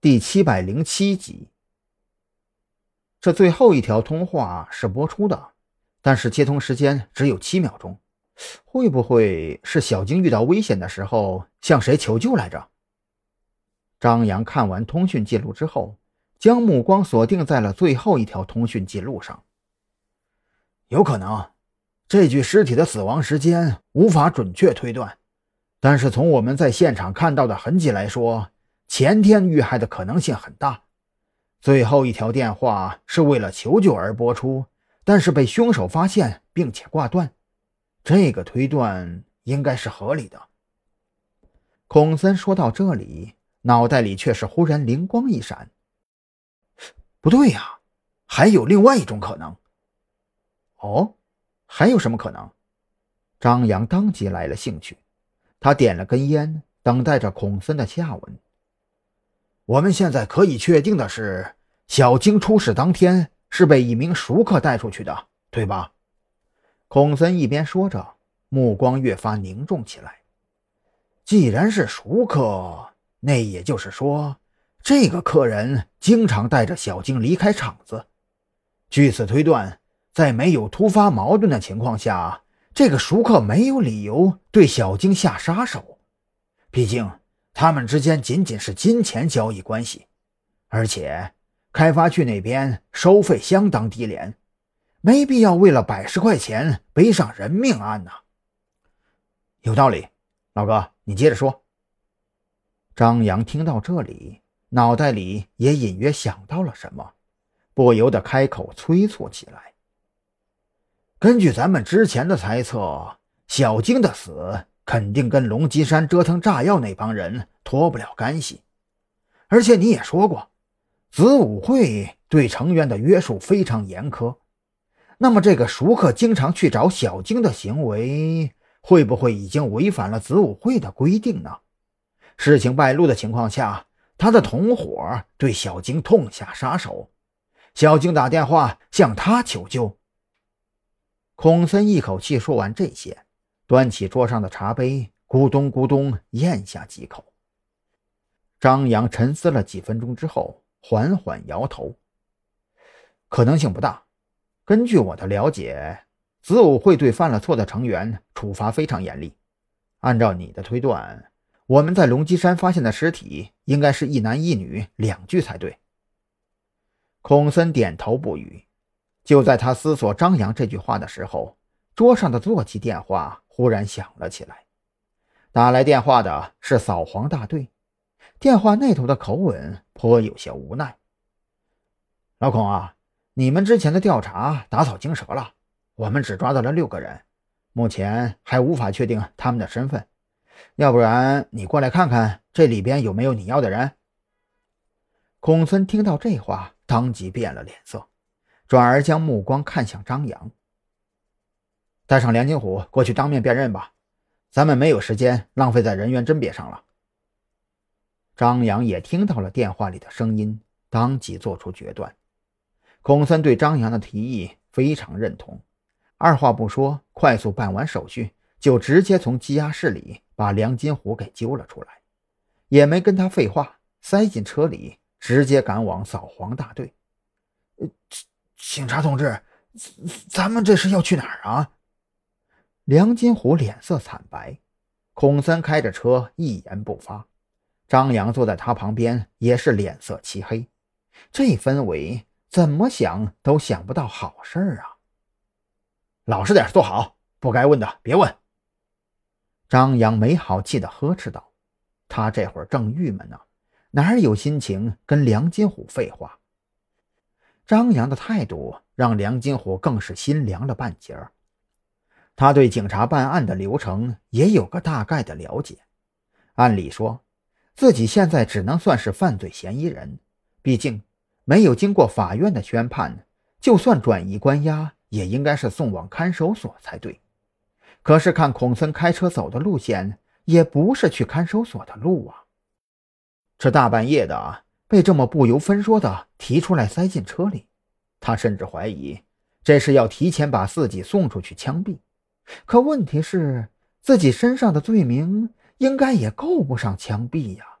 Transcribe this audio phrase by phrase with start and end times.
[0.00, 1.48] 第七百零七集。
[3.20, 5.48] 这最后一条通话是播出的，
[6.00, 7.98] 但是接通时间只有七秒钟，
[8.64, 12.68] 会不会是小晶遇到危险的时候向谁求救来着？
[13.98, 15.96] 张扬看完通讯记录之后，
[16.38, 19.42] 将目光锁定在了最后一条通讯记录上。
[20.86, 21.50] 有可能，
[22.06, 25.18] 这具尸体的死亡时间无法准确推断，
[25.80, 28.48] 但是从我们在现场看到的痕迹来说。
[28.88, 30.82] 前天遇害的可能性很大，
[31.60, 34.64] 最后一条电话是为了求救而播出，
[35.04, 37.32] 但是被凶手发现并且挂断，
[38.02, 40.48] 这个推断应该是合理的。
[41.86, 45.70] 孔森说到这里，脑袋里却是忽然灵光一闪：
[47.20, 47.78] 不对呀，
[48.26, 49.56] 还有另外一种可能。
[50.76, 51.14] 哦，
[51.66, 52.50] 还有什么可能？
[53.38, 54.98] 张扬当即来了兴趣，
[55.60, 58.38] 他点了根烟，等待着孔森的下文。
[59.68, 61.54] 我们现在可以确定的是，
[61.88, 65.92] 小晶出事当天是被一名熟客带出去的，对吧？
[66.88, 68.14] 孔森一边说着，
[68.48, 70.20] 目光越发凝重起来。
[71.22, 74.38] 既然是熟客，那也就是说，
[74.82, 78.06] 这个客人经常带着小晶离开场子。
[78.88, 79.80] 据此推断，
[80.14, 82.40] 在没有突发矛盾的情况下，
[82.72, 85.98] 这个熟客没有理由对小晶下杀手。
[86.70, 87.17] 毕竟。
[87.60, 90.06] 他们之间仅仅是金钱交易关系，
[90.68, 91.34] 而且
[91.72, 94.36] 开发区那边收费相当低廉，
[95.00, 98.12] 没必要为了百十块钱背上人命案呐。
[99.62, 100.06] 有道理，
[100.52, 101.64] 老哥，你接着说。
[102.94, 107.14] 张扬听到这里，脑袋里也隐约想到了什么，
[107.74, 109.74] 不由得开口催促起来。
[111.18, 114.64] 根据咱们之前的猜测，小晶的死。
[114.88, 118.62] 肯定跟龙脊山折腾炸药那帮人脱不了干系，
[119.48, 120.48] 而且你也说过，
[121.10, 124.38] 子午会对成员的约束非常严苛。
[125.18, 131.58] 那么这个熟客经常去找小晶的行为，会不会已经违反了子午会的规定呢？
[132.38, 137.10] 事情败露的情况下，他的同伙对小晶痛下杀手，
[137.74, 139.98] 小晶打电话向他求救。
[141.34, 143.26] 孔森一口气说完这些。
[143.68, 147.22] 端起桌上的茶杯，咕咚咕咚咽下几口。
[148.58, 151.94] 张扬沉思了几分钟之后，缓缓摇头
[153.28, 154.04] ：“可能性不大。
[154.64, 156.06] 根据我的了解，
[156.40, 159.34] 子午会对犯了错的成员处罚非常严厉。
[159.98, 161.30] 按照你的推断，
[161.66, 165.76] 我们在龙脊山发现的尸体应该是一男一女两具才对。”
[167.20, 168.64] 孔森点头不语。
[169.24, 171.58] 就在他思索张扬这句话的时候，
[171.94, 173.42] 桌上的座机电话。
[173.58, 174.66] 忽然响了起来，
[175.50, 177.72] 打来电话的是扫黄大队。
[178.38, 180.96] 电话那头的口吻颇有些无奈
[182.38, 182.94] ：“老孔啊，
[183.34, 185.54] 你们之前的调查打草惊蛇了，
[185.96, 187.22] 我们只抓到了六个人，
[187.72, 190.06] 目前还无法确定他们的身份。
[190.76, 193.90] 要不然你过来看看，这里边有没有你要的人？”
[195.40, 198.06] 孔森听到这话，当即变了脸色，
[198.68, 200.48] 转而将目光看向张扬。
[202.08, 203.92] 带上梁金虎过去当面辨认吧，
[204.50, 206.82] 咱们没有时间浪费在人员甄别上了。
[208.34, 210.58] 张扬也听到了电话里的声音，
[210.88, 212.16] 当即做出决断。
[213.02, 215.60] 孔森对张扬的提议非常认同，
[216.16, 221.88] 二话不说，快速办完手续，就直接从羁押室里把梁金虎给揪了出来，
[222.68, 226.94] 也没跟他废话，塞进车里，直接赶往扫黄大队。
[227.76, 227.86] 呃，
[228.56, 229.38] 警察同志，
[230.30, 231.70] 咱们这是要去哪儿啊？
[232.88, 234.60] 梁金虎脸色惨白，
[235.12, 237.26] 孔森开着车一言不发，
[237.86, 240.66] 张扬坐在他旁边也是脸色漆黑。
[241.30, 244.96] 这氛围怎么想都想不到好事儿啊！
[246.24, 248.34] 老实点，坐好，不该问的别问。
[249.68, 251.52] 张扬没好气地呵斥道
[252.08, 253.38] ：“他这会儿正郁闷呢，
[253.90, 256.38] 哪有心情跟梁金虎废话？”
[257.68, 261.30] 张扬的态度让梁金虎更是心凉了半截儿。
[262.40, 265.78] 他对警察办案的流程也有个大概的了解。
[266.54, 267.24] 按理说，
[267.74, 270.20] 自己现在只能算是犯罪嫌疑人，
[270.62, 271.02] 毕竟
[271.44, 273.26] 没有经过法院的宣判，
[273.60, 277.20] 就算转移关押，也应该是送往看守所才对。
[278.04, 282.44] 可是看孔森开车走的路线，也不是去看守所的路啊！
[283.58, 287.66] 这大半夜的，被这么不由分说的提出来塞进车里，
[288.20, 289.18] 他甚至怀疑
[289.64, 291.98] 这是要提前把自己送出去枪毙。
[292.66, 293.68] 可问题是，
[294.00, 297.77] 自己身上的罪名应该也够不上枪毙呀。